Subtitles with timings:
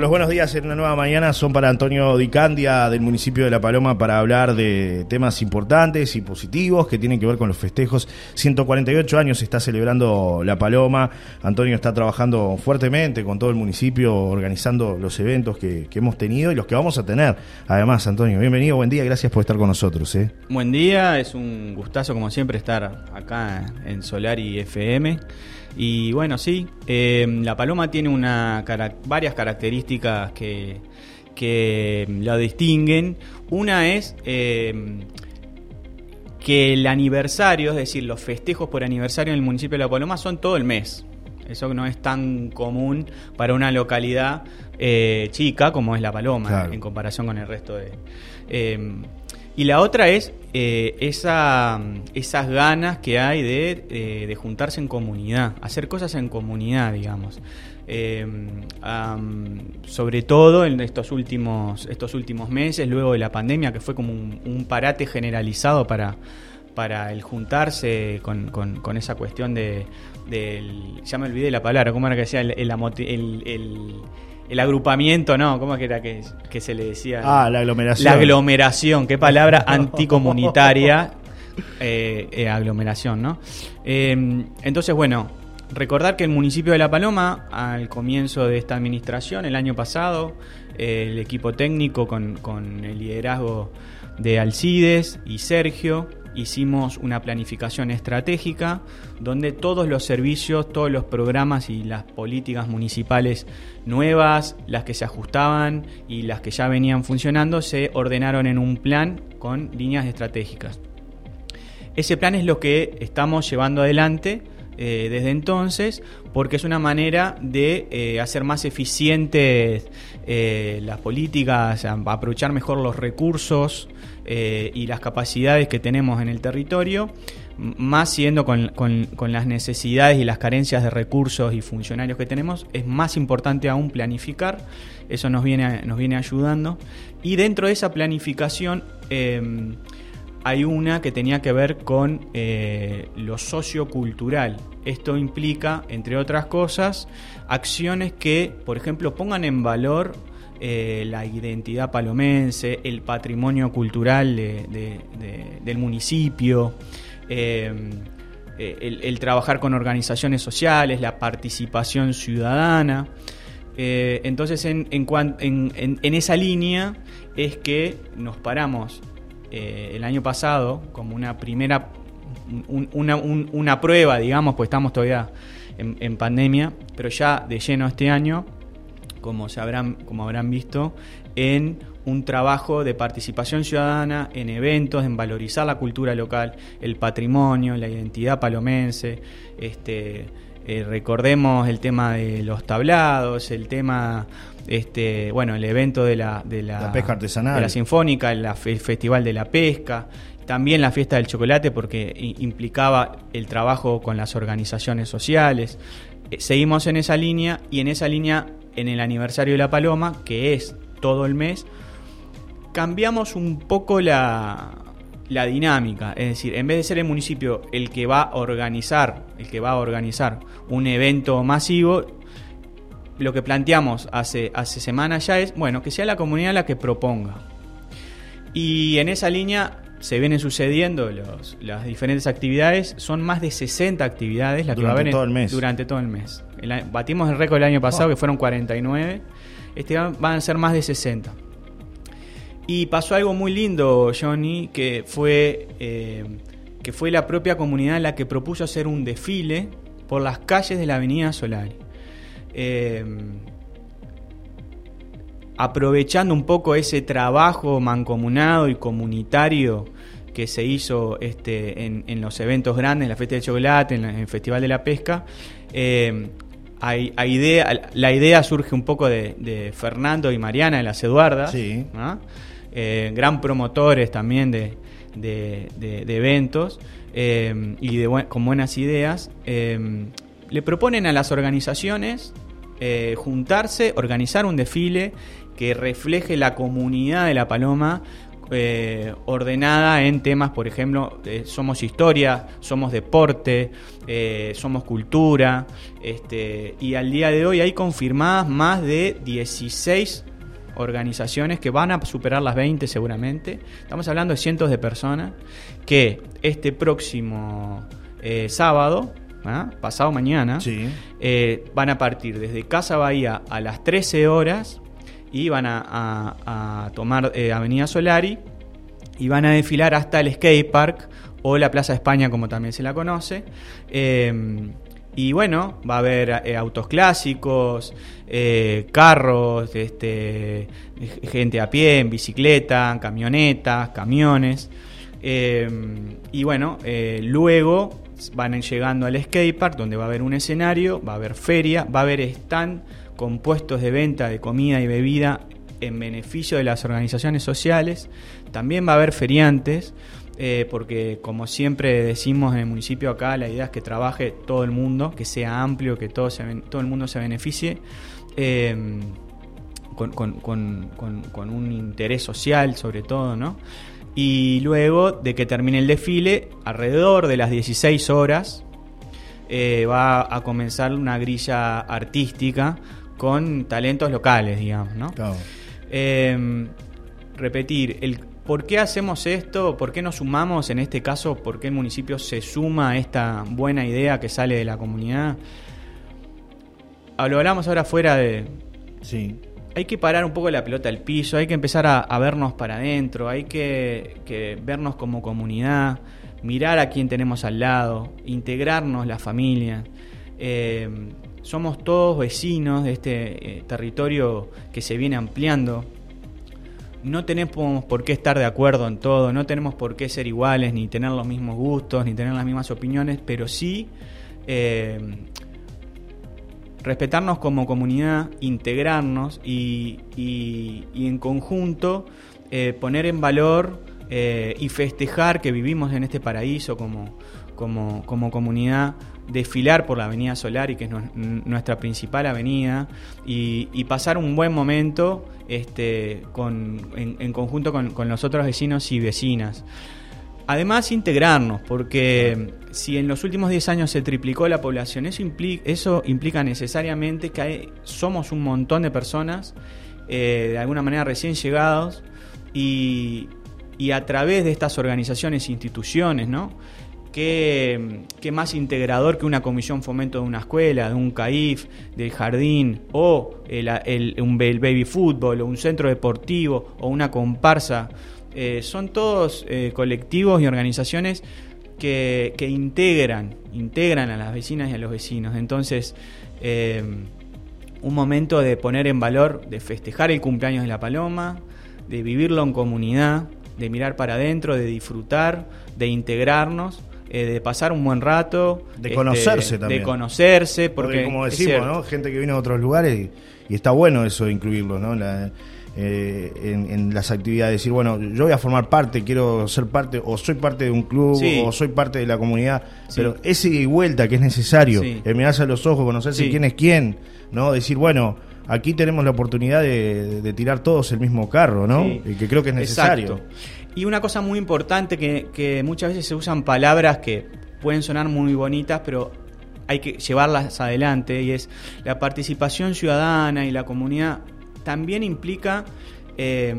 [0.00, 3.60] Los buenos días en una nueva mañana son para Antonio Dicandia del municipio de La
[3.60, 8.06] Paloma para hablar de temas importantes y positivos que tienen que ver con los festejos.
[8.34, 11.10] 148 años está celebrando La Paloma.
[11.42, 16.54] Antonio está trabajando fuertemente con todo el municipio organizando los eventos que, hemos tenido y
[16.54, 17.36] los que vamos a tener.
[17.66, 20.14] Además, Antonio, bienvenido, buen día, gracias por estar con nosotros.
[20.14, 20.30] ¿eh?
[20.48, 25.18] Buen día, es un gustazo como siempre estar acá en Solar y FM.
[25.76, 28.64] Y bueno, sí, eh, la paloma tiene una,
[29.06, 30.80] varias características que,
[31.34, 33.16] que la distinguen.
[33.50, 34.74] Una es eh,
[36.40, 40.16] que el aniversario, es decir, los festejos por aniversario en el municipio de La Paloma
[40.16, 41.04] son todo el mes.
[41.48, 43.06] Eso no es tan común
[43.36, 44.44] para una localidad
[44.78, 47.92] eh, chica como es La Paloma, en comparación con el resto de...
[49.56, 51.80] Y la otra es eh, esa,
[52.14, 57.40] esas ganas que hay de, eh, juntarse en comunidad, hacer cosas en comunidad, digamos.
[57.86, 58.26] Eh,
[59.86, 64.12] sobre todo en estos últimos, estos últimos meses, luego de la pandemia, que fue como
[64.12, 66.16] un, parate generalizado para,
[66.74, 69.86] para el juntarse con, con, esa cuestión de,
[70.28, 71.02] del...
[71.04, 72.40] Ya me olvidé la palabra, ¿cómo era que decía?
[72.40, 72.70] el, el
[73.46, 74.02] el
[74.58, 75.58] agrupamiento, ¿no?
[75.58, 76.22] ¿Cómo era que,
[76.60, 77.22] se le decía?
[77.24, 78.04] Ah, la aglomeración.
[78.04, 81.12] La aglomeración, qué palabra anticomunitaria.
[81.80, 83.40] Eh, eh, aglomeración, ¿no?
[83.84, 85.28] Em, entonces, bueno,
[85.72, 90.34] recordar que el municipio de La Paloma, al comienzo de esta administración, el año pasado,
[90.76, 93.72] el equipo técnico con, con el liderazgo
[94.18, 96.08] de Alcides y Sergio,
[96.40, 98.82] hicimos una planificación estratégica
[99.20, 103.46] donde todos los servicios, todos los programas y las políticas municipales
[103.86, 108.76] nuevas, las que se ajustaban y las que ya venían funcionando, se ordenaron en un
[108.76, 110.80] plan con líneas estratégicas.
[111.96, 114.42] Ese plan es lo que estamos llevando adelante
[114.80, 119.88] eh, desde entonces, porque es una manera de eh, hacer más eficientes
[120.24, 123.88] eh, las políticas, aprovechar mejor los recursos
[124.30, 127.08] y las capacidades que tenemos en el territorio,
[127.56, 128.70] más siendo con,
[129.32, 133.88] las necesidades y las carencias de recursos y funcionarios que tenemos, es más importante aún
[133.88, 134.66] planificar,
[135.08, 136.76] eso nos viene, nos viene ayudando,
[137.22, 138.84] y dentro de esa planificación,
[140.44, 142.26] hay una que tenía que ver con
[143.16, 144.58] lo sociocultural.
[144.84, 147.08] Esto implica, entre otras cosas,
[147.48, 150.14] acciones que, por ejemplo, pongan en valor
[150.60, 156.74] eh, la identidad palomense, el patrimonio cultural del municipio,
[157.28, 157.72] eh,
[158.58, 163.06] el, trabajar con organizaciones sociales, la participación ciudadana.
[163.76, 164.86] entonces, en,
[166.02, 166.94] esa línea
[167.36, 169.00] es que nos paramos
[169.50, 171.88] eh, el año pasado como una primera,
[172.68, 175.30] una, prueba, digamos, pues estamos todavía
[175.76, 178.46] en, pandemia, pero ya de lleno este año,
[179.20, 180.94] como, se habrán, como habrán visto,
[181.36, 187.76] en un trabajo de participación ciudadana en eventos, en valorizar la cultura local, el patrimonio,
[187.76, 189.20] la identidad palomense,
[189.60, 190.26] este,
[190.68, 194.26] eh, recordemos el tema de los tablados, el tema
[194.66, 199.24] este, bueno, el evento de la, de la, pesca artesanal, de la sinfónica, el, festival
[199.24, 200.08] de la pesca,
[200.44, 205.78] también la fiesta del chocolate porque implicaba el trabajo con las organizaciones sociales.
[206.30, 210.16] Eh, seguimos en esa línea y en esa línea, en el aniversario de la Paloma,
[210.26, 211.64] que es todo el mes,
[212.74, 214.87] cambiamos un poco la,
[215.28, 219.26] la dinámica, es decir, en vez de ser el municipio el que va a organizar,
[219.38, 222.06] el que va a organizar un evento masivo,
[223.18, 226.76] lo que planteamos hace, hace semanas ya es, bueno, que sea la comunidad la que
[226.76, 227.36] proponga.
[228.54, 232.94] Y en esa línea se vienen sucediendo los, las diferentes actividades.
[232.96, 235.50] Son más de 60 actividades las durante que va a todo el mes.
[235.50, 236.44] Durante todo el mes.
[236.90, 238.10] batimos el récord el año pasado, oh.
[238.10, 239.22] que fueron 49.
[239.74, 241.32] Este van a ser más de 60.
[242.70, 246.22] Y pasó algo muy lindo, Johnny, que fue, eh,
[246.82, 249.70] que fue la propia comunidad la que propuso hacer un desfile
[250.06, 251.76] por las calles de la Avenida Solari.
[252.52, 253.38] Em,
[255.56, 259.86] aprovechando un poco ese trabajo mancomunado y comunitario
[260.34, 264.26] que se hizo este, en, los eventos grandes, en la Fiesta del Chocolate, en, el
[264.26, 265.24] Festival de la Pesca,
[266.82, 271.54] hay, idea, la idea surge un poco de, Fernando y Mariana de las Eduardas,
[272.72, 274.76] eh, gran promotores también de,
[276.06, 276.78] eventos
[277.14, 282.32] em, y con buenas ideas le proponen a las organizaciones
[282.80, 285.12] eh, juntarse, organizar un desfile
[285.56, 288.02] que refleje la comunidad de La Paloma
[288.50, 293.72] eh, ordenada en temas, por ejemplo, eh, somos historia, somos deporte,
[294.06, 295.66] eh, somos cultura,
[296.02, 300.24] este, y al día de hoy hay confirmadas más de 16
[300.78, 303.60] organizaciones que van a superar las 20 seguramente.
[303.80, 305.32] Estamos hablando de cientos de personas
[305.86, 307.86] que este próximo
[308.48, 309.12] sábado,
[309.44, 309.70] ¿ah?
[309.80, 310.58] pasado mañana,
[311.74, 314.80] van a partir desde Casa Bahía a las 13 horas
[315.32, 318.38] y van a, tomar eh, Avenida Solari
[319.18, 321.08] y van a desfilar hasta el Skate Park
[321.42, 323.44] o la Plaza España como también se la conoce.
[325.18, 327.92] Eh, y bueno, va a haber eh, autos clásicos,
[328.92, 330.68] carros, este,
[331.30, 334.70] gente a pie, en bicicleta, camionetas, camiones.
[335.20, 336.78] y bueno,
[337.22, 338.00] luego
[338.34, 342.00] van llegando al skatepark donde va a haber un escenario, va a haber feria, va
[342.00, 342.82] a haber stand
[343.16, 345.40] con puestos de venta de comida y bebida
[345.80, 348.08] en beneficio de las organizaciones sociales.
[348.52, 349.94] También va a haber feriantes,
[350.38, 354.64] eh, porque como siempre decimos en el municipio acá, la idea es que trabaje todo
[354.64, 356.28] el mundo, que sea amplio, que todo,
[356.70, 357.78] todo el mundo se beneficie.
[358.36, 359.00] Eh,
[359.98, 363.56] con, con, un interés social sobre todo, ¿no?
[364.14, 368.64] Y luego de que termine el desfile, alrededor de las 16 horas,
[369.48, 372.78] eh, va a comenzar una grilla artística
[373.16, 375.12] con talentos locales, digamos, ¿no?
[375.90, 376.68] Em,
[377.36, 381.66] repetir, el por qué hacemos esto, por qué nos sumamos, en este caso, por qué
[381.66, 385.36] el municipio se suma a esta buena idea que sale de la comunidad.
[387.18, 388.46] Lo hablamos ahora fuera de...
[389.02, 389.38] Sí.
[389.76, 392.76] Hay que parar un poco la pelota al piso, hay que empezar a, vernos para
[392.76, 396.00] adentro, hay que, vernos como comunidad,
[396.42, 399.84] mirar a quién tenemos al lado, integrarnos la familia.
[400.38, 400.88] Eh,
[401.42, 405.84] somos todos vecinos de este eh, territorio que se viene ampliando.
[407.02, 410.72] No tenemos por qué estar de acuerdo en todo, no tenemos por qué ser iguales,
[410.72, 413.88] ni tener los mismos gustos, ni tener las mismas opiniones, pero sí
[414.46, 414.98] eh,
[416.82, 420.00] respetarnos como comunidad, integrarnos y,
[420.94, 422.06] en conjunto
[422.50, 427.18] eh, poner en valor y festejar que vivimos en este paraíso como,
[427.58, 428.94] como, como comunidad
[429.26, 432.88] desfilar por la Avenida Solar y que es nuestra principal avenida,
[433.26, 439.64] y, pasar un buen momento este, con, en, conjunto con, los otros vecinos y vecinas.
[440.46, 445.62] Además, integrarnos, porque si en los últimos 10 años se triplicó la población, eso implica,
[445.66, 449.54] eso implica necesariamente que somos un montón de personas,
[450.08, 452.04] eh, de alguna manera recién llegados,
[452.54, 453.28] y,
[453.76, 456.52] y a través de estas organizaciones e instituciones, ¿no?
[457.12, 461.66] Qué, más integrador que una comisión fomento de una escuela, de un CAIF,
[461.96, 463.36] del jardín, o
[464.18, 467.88] un baby fútbol, o un centro deportivo, o una comparsa.
[468.34, 471.22] Eh, son todos eh, colectivos y organizaciones
[471.78, 475.36] que, integran, integran a las vecinas y a los vecinos.
[475.36, 475.94] Entonces,
[476.40, 476.82] eh,
[477.80, 481.40] un momento de poner en valor, de festejar el cumpleaños de la paloma,
[481.88, 487.72] de vivirlo en comunidad, de mirar para adentro, de disfrutar, de integrarnos eh, de pasar
[487.72, 488.62] un buen rato.
[488.76, 489.80] De conocerse también.
[489.80, 491.82] De conocerse, porque, como decimos, ¿no?
[491.82, 493.08] Gente que viene de otros lugares
[493.48, 494.94] y, está bueno eso de incluirlos, ¿no?
[495.80, 500.18] Eh, en, las actividades, decir, bueno, yo voy a formar parte, quiero ser parte, o
[500.18, 502.62] soy parte de un club, o soy parte de la comunidad,
[502.96, 506.54] pero ese y vuelta que es necesario, el mirarse a los ojos, conocerse quién es
[506.54, 506.96] quién,
[507.30, 507.52] ¿no?
[507.52, 508.16] Decir, bueno,
[508.48, 511.86] aquí tenemos la oportunidad de, tirar todos el mismo carro, ¿no?
[511.86, 513.20] Y que creo que es necesario.
[513.74, 517.26] Y una cosa muy importante que, muchas veces se usan palabras que
[517.60, 519.12] pueden sonar muy bonitas, pero
[519.66, 521.48] hay que llevarlas adelante, y es
[521.84, 524.20] la participación ciudadana y la comunidad
[524.64, 525.64] también implica
[526.16, 526.54] eh,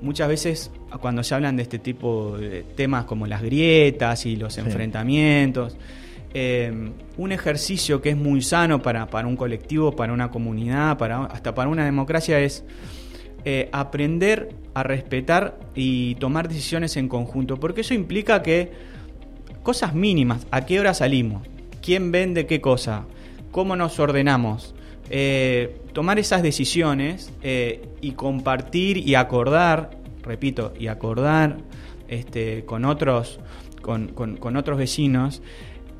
[0.00, 4.56] muchas veces cuando se hablan de este tipo de temas como las grietas y los
[4.58, 5.76] enfrentamientos,
[6.34, 11.24] eh, un ejercicio que es muy sano para, para un colectivo, para una comunidad, para,
[11.24, 12.64] hasta para una democracia es
[13.44, 18.70] eh, aprender a respetar y tomar decisiones en conjunto, porque eso implica que
[19.62, 21.46] cosas mínimas, a qué hora salimos,
[21.82, 23.06] quién vende qué cosa,
[23.50, 24.74] cómo nos ordenamos,
[25.08, 29.90] eh, tomar esas decisiones eh, y compartir y acordar,
[30.22, 31.56] repito, y acordar
[32.08, 33.40] este, con, otros,
[33.80, 35.42] con, otros vecinos,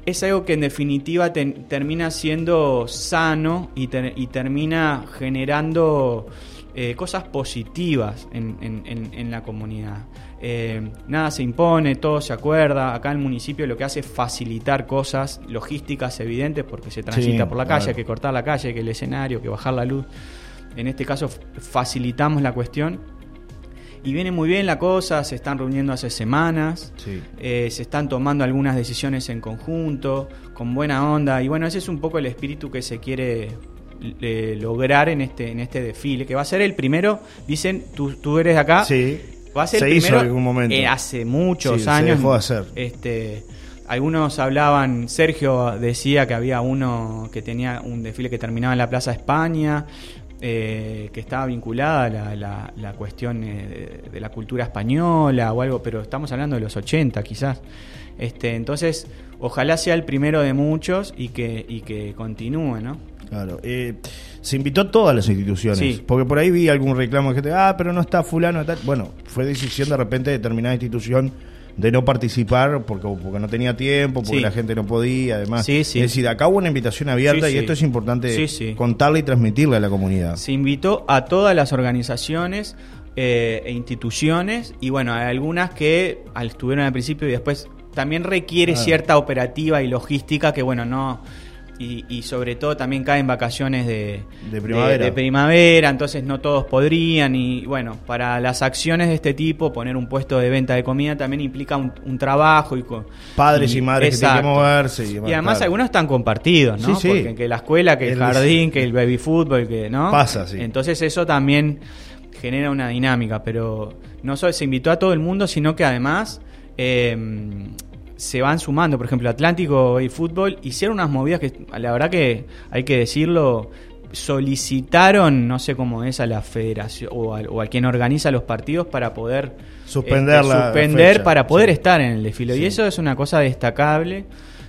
[0.07, 6.27] es algo que en definitiva termina siendo sano y, y termina generando
[6.73, 10.07] eh, cosas positivas en, la comunidad.
[10.41, 12.95] Eh, nada se impone, todo se acuerda.
[12.95, 17.59] Acá el municipio lo que hace es facilitar cosas logísticas evidentes porque se transita por
[17.59, 20.07] la calle, hay que cortar la calle, que el escenario, que bajar la luz.
[20.77, 23.01] En este caso facilitamos la cuestión
[24.05, 26.93] y viene muy bien la cosa, se están reuniendo hace semanas,
[27.39, 31.89] eh, se están tomando algunas decisiones en conjunto, con buena onda, y bueno, ese es
[31.89, 33.49] un poco el espíritu que se quiere
[34.21, 38.15] eh, lograr en este, en este desfile, que va a ser el primero, dicen, tú,
[38.15, 39.21] tú eres de acá, sí.
[39.57, 40.75] va a ser se el primero hizo en algún momento.
[40.75, 42.17] eh, hace muchos Sí, se años.
[42.19, 42.65] dejó de hacer.
[42.77, 43.43] Este,
[43.89, 48.89] algunos hablaban, Sergio decía que había uno que tenía un desfile que terminaba en la
[48.89, 49.85] Plaza España,
[50.41, 55.53] eh, que estaba vinculada a la, la- la cuestión eh, de, de la cultura española
[55.53, 57.61] o algo, pero estamos hablando de los 80 quizás.
[58.19, 59.07] Este, entonces,
[59.39, 62.99] ojalá sea el primero de muchos y que, y que continúe, ¿no?
[63.29, 63.61] Claro.
[63.63, 63.95] eh,
[64.41, 65.79] se invitó a todas las instituciones.
[65.79, 66.03] Sí.
[66.05, 68.65] Porque por ahí vi algún reclamo de gente, ah, pero no está fulano.
[68.65, 68.79] Tal.
[68.83, 71.31] Bueno, fue decisión de repente de determinada institución
[71.81, 74.43] de no participar porque, porque no tenía tiempo, porque Sí.
[74.43, 75.65] la gente no podía, además.
[75.67, 75.99] Sí, sí.
[76.01, 78.47] Es decir, acá hubo una invitación abierta y esto es importante
[78.77, 80.37] contarle y transmitirle a la comunidad.
[80.37, 82.77] Se invitó a todas las organizaciones
[83.17, 88.73] eh, e instituciones y bueno, hay algunas que estuvieron al principio y después también requiere
[88.75, 88.85] Claro.
[88.85, 91.21] cierta operativa y logística que bueno, no...
[91.83, 94.21] Y, y sobre todo también caen vacaciones de,
[94.53, 95.03] De primavera.
[95.03, 99.97] de primavera, entonces no todos podrían y bueno, para las acciones de este tipo, poner
[99.97, 103.81] un puesto de venta de comida también implica un, un trabajo y con Padres y
[103.81, 104.61] madres que tienen que Exacto.
[104.61, 106.95] moverse y Y además algunos están compartidos, ¿no?
[106.97, 107.09] Sí, sí.
[107.09, 110.11] Porque que la escuela, que el, El- jardín, que el baby fútbol, que no.
[110.11, 110.59] Pasa, sí.
[110.61, 111.81] Entonces eso también
[112.43, 116.43] genera una dinámica, pero no solo se invitó a todo el mundo, sino que además
[116.77, 117.17] eh,
[118.21, 118.99] se van sumando.
[118.99, 123.71] Por ejemplo, Atlántico y Fútbol hicieron unas movidas que, la verdad que hay que decirlo,
[124.13, 129.15] solicitaron, no sé cómo es, a la federación o al quien organiza los partidos para
[129.15, 129.53] poder
[129.87, 131.73] Suspender la suspender fecha, para poder sí.
[131.75, 132.55] estar en el desfile.
[132.55, 132.63] Sí.
[132.63, 134.27] Y eso es una cosa destacable.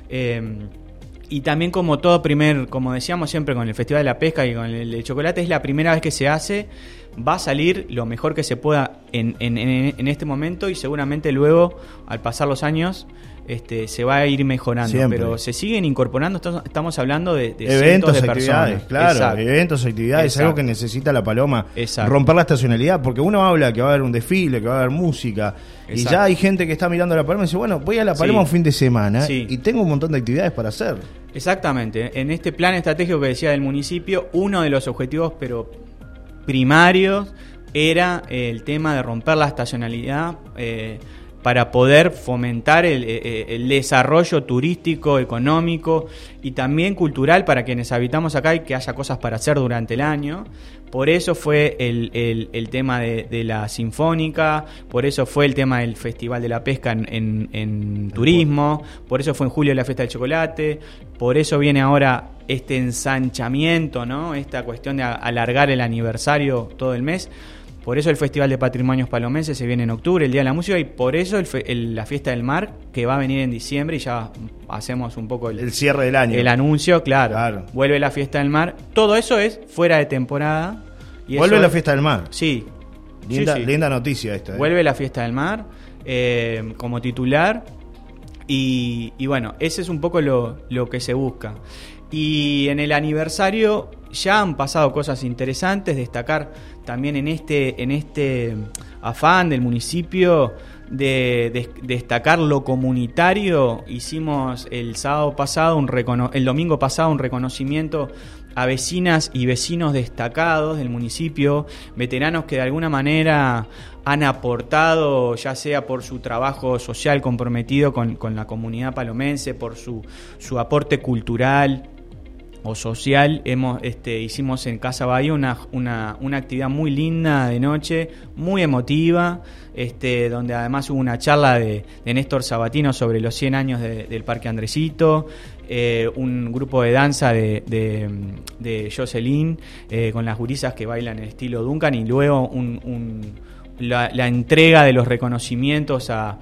[0.09, 0.41] Eh,
[1.29, 4.53] y también como todo primer, como decíamos siempre con el Festival de la Pesca y
[4.53, 6.67] con el de chocolate, es la primera vez que se hace,
[7.25, 10.75] va a salir lo mejor que se pueda en, en- en- en este momento y
[10.75, 11.77] seguramente luego,
[12.07, 13.07] al pasar los años,
[13.47, 14.91] este, se va a ir mejorando.
[14.91, 15.17] Siempre.
[15.19, 18.83] Pero se siguen incorporando, estamos, hablando de, de Eventos, de actividades, personas.
[18.87, 19.39] claro, Exacto.
[19.41, 20.45] eventos, actividades, Exacto.
[20.45, 22.11] algo que necesita la paloma, Exacto.
[22.11, 24.77] romper la estacionalidad, porque uno habla que va a haber un desfile, que va a
[24.79, 25.55] haber música,
[25.89, 28.15] y ya hay gente que está mirando la paloma y dice, bueno, voy a la
[28.15, 28.43] paloma Sí.
[28.45, 29.45] un fin de semana Sí.
[29.49, 30.95] y tengo un montón de actividades para hacer.
[31.33, 32.19] Exactamente.
[32.19, 35.69] En este plan estratégico que decía del municipio, uno de los objetivos, pero
[36.45, 37.33] primarios,
[37.73, 40.99] era el tema de romper la estacionalidad eh,
[41.43, 46.07] para poder fomentar el, eh, el desarrollo turístico, económico
[46.43, 50.01] y también cultural para quienes habitamos acá y que haya cosas para hacer durante el
[50.01, 50.45] año.
[50.91, 55.55] Por eso fue el, el- el tema de, de la sinfónica, por eso fue el
[55.55, 59.73] tema del Festival de la Pesca en, en- en turismo, por eso fue en julio
[59.73, 60.79] la fiesta del chocolate,
[61.17, 64.35] por eso viene ahora este ensanchamiento, ¿no?
[64.35, 67.29] Esta cuestión de alargar el aniversario todo el mes.
[67.83, 70.53] Por eso el Festival de Patrimonios Palomenses se viene en octubre, el Día de la
[70.53, 73.39] Música, y por eso el fe- el- la Fiesta del Mar, que va a venir
[73.39, 74.29] en diciembre, y ya
[74.69, 76.37] hacemos un poco el, El cierre del año.
[76.37, 77.33] el anuncio, claro.
[77.33, 77.65] Claro.
[77.73, 78.75] Vuelve la Fiesta del Mar.
[78.93, 80.83] Todo eso es fuera de temporada.
[81.27, 82.25] y Vuelve la es- fiesta del mar.
[82.29, 82.65] Sí.
[83.29, 83.65] Linda, Sí, sí.
[83.65, 84.53] linda noticia esta.
[84.53, 84.57] ¿eh?
[84.57, 85.65] Vuelve la Fiesta del Mar
[86.05, 87.63] eh, como titular.
[88.47, 91.53] Y, y bueno, ese es un poco lo, lo que se busca.
[92.11, 96.51] Y en el aniversario ya han pasado cosas interesantes, destacar
[96.85, 98.55] también en este, en este
[99.01, 100.53] afán del municipio
[100.89, 107.19] de, de- destacar lo comunitario, hicimos el sábado pasado, un recono- el domingo pasado un
[107.19, 108.09] reconocimiento
[108.53, 111.65] a vecinas y vecinos destacados del municipio,
[111.95, 113.67] veteranos que de alguna manera
[114.03, 119.77] han aportado, ya sea por su trabajo social comprometido con, con la comunidad palomense, por
[119.77, 120.01] su,
[120.39, 121.87] su aporte cultural
[122.63, 123.41] o social.
[123.45, 128.61] Hemos, este, hicimos en Casa Bahía una, una, una actividad muy linda de noche, muy
[128.61, 129.41] emotiva,
[129.73, 134.23] este, donde además hubo una charla de, Néstor Sabatino sobre los 100 años de- del
[134.23, 135.27] Parque Andresito,
[135.69, 138.09] eh, un grupo de danza de, de,
[138.59, 139.57] de Jocelyn
[139.89, 143.31] eh, con las gurisas que bailan en estilo Duncan y luego un-
[143.79, 146.37] la, la entrega de los reconocimientos a,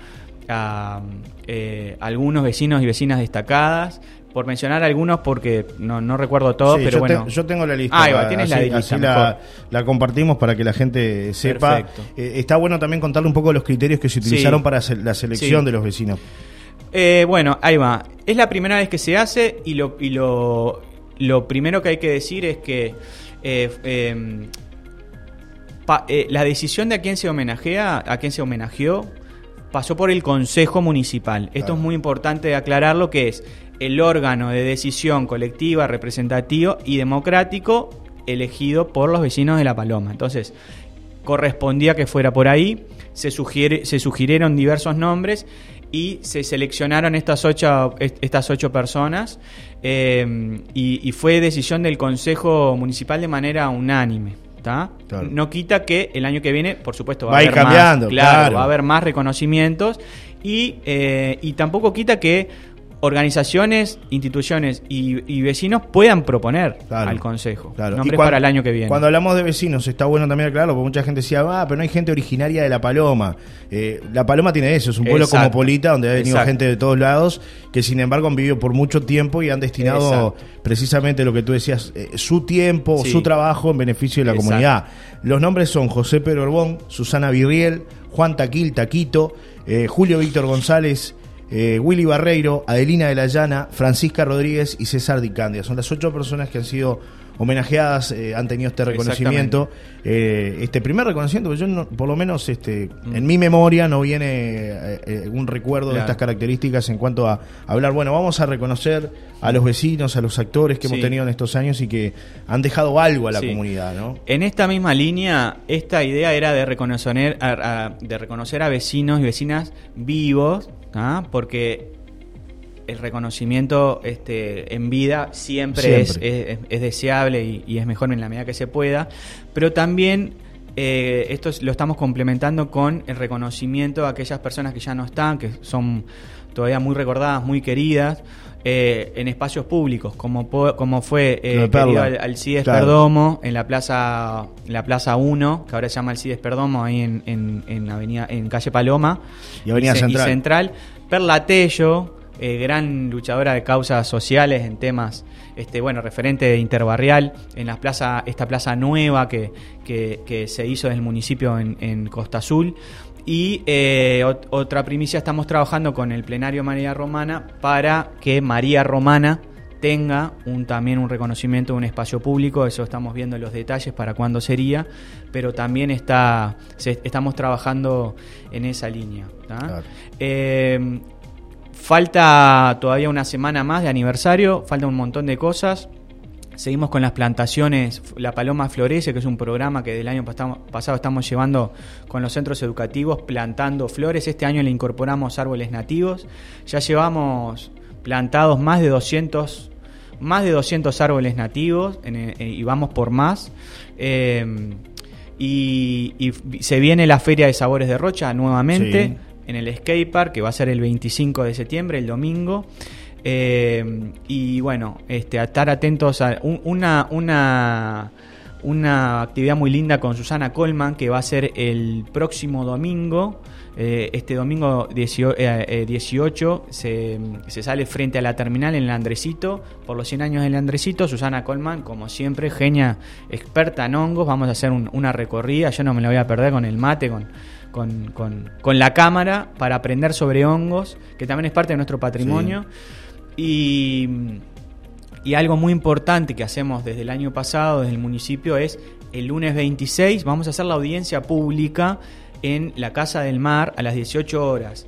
[0.50, 1.02] a,
[1.48, 4.02] eh, algunos vecinos y vecinas destacadas.
[4.34, 7.26] Por mencionar algunos, porque no, no recuerdo todo, Sí, pero yo, bueno.
[7.26, 8.04] te- yo tengo la lista.
[8.04, 9.38] Ahí va, tienes así, la lista, así
[9.72, 11.80] la, compartimos para que la gente sepa.
[12.16, 14.64] Eh, está bueno también contarle un poco los criterios que se utilizaron Sí.
[14.64, 15.66] para la selección Sí.
[15.66, 16.20] de los vecinos.
[16.92, 18.04] Eh, bueno, ahí va.
[18.26, 20.82] Es la primera vez que se hace y lo, y lo,
[21.18, 22.94] lo primero que hay que decir es que
[23.42, 24.48] eh,
[25.86, 29.06] pa- eh, la decisión de a quién se homenajea, a quién se homenajeó,
[29.72, 31.46] pasó por el Consejo Municipal.
[31.54, 31.74] Esto Claro.
[31.76, 33.44] es muy importante aclarar lo que es
[33.80, 37.90] el órgano de decisión colectiva, representativo y democrático
[38.28, 40.12] elegido por los vecinos de La Paloma.
[40.12, 40.54] Entonces,
[41.24, 42.86] correspondía que fuera por ahí.
[43.14, 45.46] Se, sugiere, se sugirieron diversos nombres
[45.92, 49.40] y se seleccionaron estas ocho, estas ocho personas
[49.82, 54.36] eh, y, fue decisión del Consejo Municipal de manera unánime.
[55.32, 58.56] No quita que el año que viene, por supuesto, va, a haber cambiando, más, claro,
[58.56, 60.00] va a haber más reconocimientos
[60.44, 62.50] y, eh, y tampoco quita que
[63.02, 67.98] organizaciones, instituciones y, vecinos puedan proponer al Consejo claro.
[67.98, 68.88] nombres para el año que viene.
[68.88, 71.84] Cuando hablamos de vecinos, está bueno también aclararlo, porque mucha gente decía, ah, pero no
[71.84, 73.38] hay gente originaria de La Paloma.
[73.72, 76.76] Eh, la Paloma tiene eso, es un pueblo como Polita, donde ha venido gente de
[76.76, 77.42] todos lados,
[77.72, 81.54] que sin embargo han vivido por mucho tiempo y han destinado precisamente lo que tú
[81.54, 84.86] decías, eh, su tiempo, su trabajo en beneficio de la comunidad.
[85.24, 89.34] Los nombres son José Pedro Orbón, Susana Virriel, Juan Taquil, Taquito,
[89.68, 91.16] eh, Julio Víctor González,
[91.52, 95.64] eh, Willy Barreiro, Adelina de la Llana, Francisca Rodríguez y César Dicandia.
[95.64, 97.00] Son las ocho personas que han sido
[97.40, 99.70] homenajeadas, eh, han tenido este reconocimiento.
[100.04, 103.16] Eh, este primer reconocimiento, yo no, por lo menos este, mm.
[103.16, 105.00] en mi memoria no viene
[105.32, 109.10] un recuerdo de estas características en cuanto a hablar, bueno, vamos a reconocer
[109.42, 112.14] a los vecinos, a los actores que hemos tenido en estos años y que
[112.46, 113.96] han dejado algo a la comunidad.
[113.96, 114.20] ¿no?
[114.26, 119.72] En esta misma línea, esta idea era de reconocer, de reconocer a vecinos y vecinas
[119.96, 121.28] vivos ¿ah?
[121.32, 121.94] porque
[122.88, 126.20] el reconocimiento este, en vida siempre, Es,
[126.70, 129.10] deseable y, es mejor en la medida que se pueda,
[129.54, 130.34] pero también
[130.76, 135.38] eh, esto lo estamos complementando con el reconocimiento a aquellas personas que ya no están,
[135.38, 136.06] que son
[136.54, 138.24] todavía muy recordadas, muy queridas,
[138.66, 141.70] eh, en espacios públicos, como, como fue eh,
[142.20, 147.00] Alcides Perdomo en la plaza la plaza 1, que ahora se llama Alcides Perdomo, ahí
[147.00, 147.24] en,
[147.66, 149.22] en, avenida, en calle Paloma
[149.64, 150.28] y Avenida Central.
[150.28, 150.72] Central.
[151.10, 155.24] Perla Tello, eh, gran luchadora de causas sociales en temas,
[155.56, 159.54] este, bueno, referente de interbarrial, en la plaza, esta plaza nueva que,
[159.86, 162.76] que, se hizo en el municipio en, en Costa Azul.
[163.32, 169.40] Y eh, otra primicia, estamos trabajando con el plenario María Romana para que María Romana
[169.80, 174.16] tenga un, también un reconocimiento de un espacio público, eso estamos viendo los detalles para
[174.16, 174.88] cuándo sería,
[175.32, 178.16] pero también está, estamos trabajando
[178.52, 179.28] en esa línea.
[180.18, 181.00] Eh,
[181.72, 185.88] falta todavía una semana más de aniversario, falta un montón de cosas.
[186.60, 190.96] Seguimos con las plantaciones, La Paloma Florece, que es un programa que del año pasado
[190.98, 191.72] estamos llevando
[192.10, 194.28] con los centros educativos, plantando flores.
[194.28, 196.28] Este año le incorporamos árboles nativos.
[196.68, 197.72] Ya llevamos
[198.04, 199.72] plantados más de 200,
[200.20, 203.54] más de 200 árboles nativos eh, y vamos por más.
[203.98, 204.46] Eh,
[205.38, 209.16] y, se viene la Feria de Sabores de Rocha nuevamente
[209.48, 212.66] en el Skate que va a ser el 25 de septiembre, el domingo.
[213.24, 218.12] Eh, y bueno, este, estar atentos a una, una,
[218.64, 223.42] una actividad muy linda con Susana Colman que va a ser el próximo domingo.
[223.82, 229.18] Eh, este domingo 18, eh, se, se, sale frente a la terminal en el
[229.86, 231.08] por los 100 años del Andresito.
[231.08, 232.98] Susana Colman, como siempre, genia
[233.30, 234.28] experta en hongos.
[234.28, 235.70] Vamos a hacer una recorrida.
[235.70, 237.28] Yo no me la voy a perder con el mate, con,
[237.72, 242.66] con, con, la cámara, para aprender sobre hongos, que también es parte de nuestro patrimonio.
[243.40, 244.10] Y,
[245.34, 248.80] algo muy importante que hacemos desde el año pasado, desde el municipio, es
[249.14, 252.00] el lunes 26 vamos a hacer la audiencia pública
[252.42, 254.88] en la Casa del Mar a las 18 horas.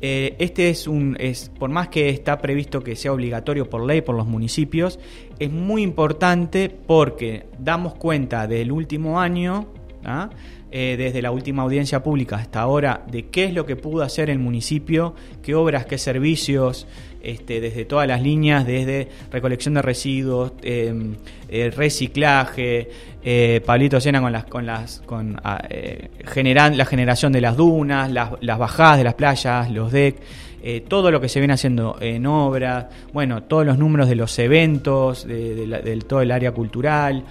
[0.00, 4.00] Eh, este es un, es, por más que está previsto que sea obligatorio por ley
[4.00, 4.98] por los municipios,
[5.38, 9.68] es muy importante porque damos cuenta del último año,
[10.04, 10.30] ¿ah?
[10.72, 14.28] eh, desde la última audiencia pública hasta ahora, de qué es lo que pudo hacer
[14.28, 16.88] el municipio, qué obras, qué servicios,
[17.22, 21.14] este, desde todas las líneas, desde recolección de residuos, em,
[21.48, 22.90] eh, reciclaje,
[23.22, 27.56] eh, Pablito Sena con las, con las, con ah, eh, generan, la generación de las
[27.56, 30.20] dunas, las, bajadas de las playas, los decks.
[30.88, 35.26] todo lo que se viene haciendo en obras, bueno, todos los números de los eventos,
[35.26, 37.24] de, todo el área cultural,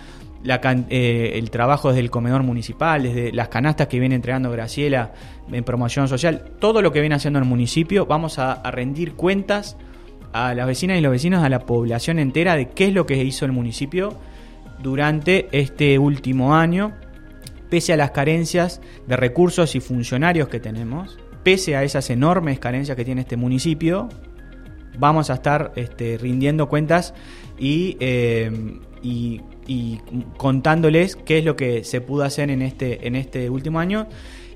[0.44, 5.14] el trabajo desde el comedor municipal, desde las canastas que viene entregando Graciela
[5.52, 9.78] en promoción social, todo lo que viene haciendo el municipio, vamos a, rendir cuentas
[10.34, 13.24] a las vecinas y los vecinos, a la población entera de qué es lo que
[13.24, 14.18] hizo el municipio
[14.82, 16.94] durante este último año,
[17.70, 22.96] pese a las carencias de recursos y funcionarios que tenemos, pese a esas enormes carencias
[22.96, 24.10] que tiene este municipio,
[24.98, 27.14] vamos a estar este, rindiendo cuentas
[27.58, 30.00] y, eh, y, y,
[30.38, 34.08] contándoles qué es lo que se pudo hacer en este, en este último año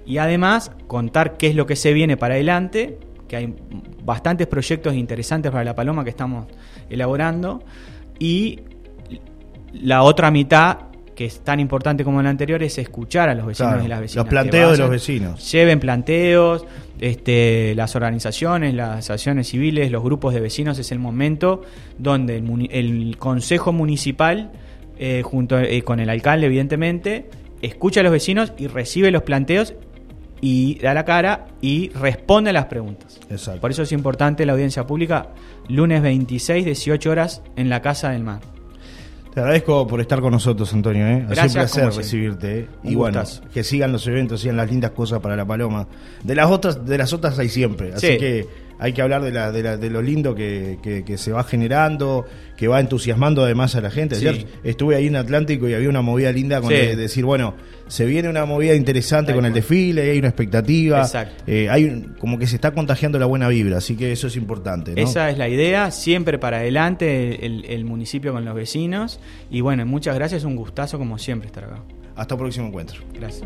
[0.05, 3.55] y además contar qué es lo que se viene para adelante, que hay
[4.03, 6.47] bastantes proyectos interesantes para La Paloma que estamos
[6.89, 7.63] elaborando
[8.19, 8.59] y
[9.73, 10.77] la otra mitad
[11.15, 14.01] que es tan importante como el anterior, es escuchar a los vecinos Claro, y las
[14.01, 14.25] vecinas.
[14.25, 15.51] los planteos de los vecinos.
[15.51, 16.65] Lleven planteos,
[16.99, 21.61] este, las organizaciones, las asociaciones civiles, los grupos de vecinos, es el momento
[21.97, 22.37] donde
[22.69, 24.51] el Consejo Municipal,
[24.97, 27.29] eh, junto eh, con el alcalde, evidentemente,
[27.61, 29.73] escucha a los vecinos y recibe los planteos
[30.41, 33.19] y da la cara y responde a las preguntas.
[33.29, 33.61] Exacto.
[33.61, 35.29] Por eso es importante la audiencia pública,
[35.69, 38.41] lunes 26, 18 horas, en la Casa del Mar.
[39.33, 41.05] Te agradezco por estar con nosotros, Antonio.
[41.07, 41.25] ¿eh?
[41.27, 42.59] Gracias, un placer recibirte.
[42.59, 42.67] ¿eh?
[42.83, 43.21] Y bueno,
[43.53, 45.87] que sigan los eventos, sigan las lindas cosas para la paloma.
[46.23, 47.91] De las otras, de las otras hay siempre.
[47.93, 48.17] Así Sí.
[48.17, 48.47] que
[48.79, 51.43] hay que hablar de, la, de, la- de lo lindo que, que- que se va
[51.43, 52.25] generando,
[52.57, 54.15] que va entusiasmando además a la gente.
[54.15, 54.45] Sí.
[54.63, 56.75] Estuve ahí en Atlántico y había una movida linda con Sí.
[56.75, 57.53] de- decir, bueno,
[57.87, 61.01] se viene una movida interesante con el desfile, hay una expectativa.
[61.01, 61.43] Exacto.
[61.47, 64.35] Eh, hay un- como que se está contagiando la buena vibra, así que eso es
[64.35, 64.91] importante.
[64.95, 65.01] ¿no?
[65.01, 69.19] Esa es la idea, siempre para adelante el, el municipio con los vecinos.
[69.51, 71.81] Y bueno, muchas gracias, un gustazo como siempre estar acá.
[72.15, 73.01] Hasta el próximo encuentro.
[73.13, 73.45] Gracias.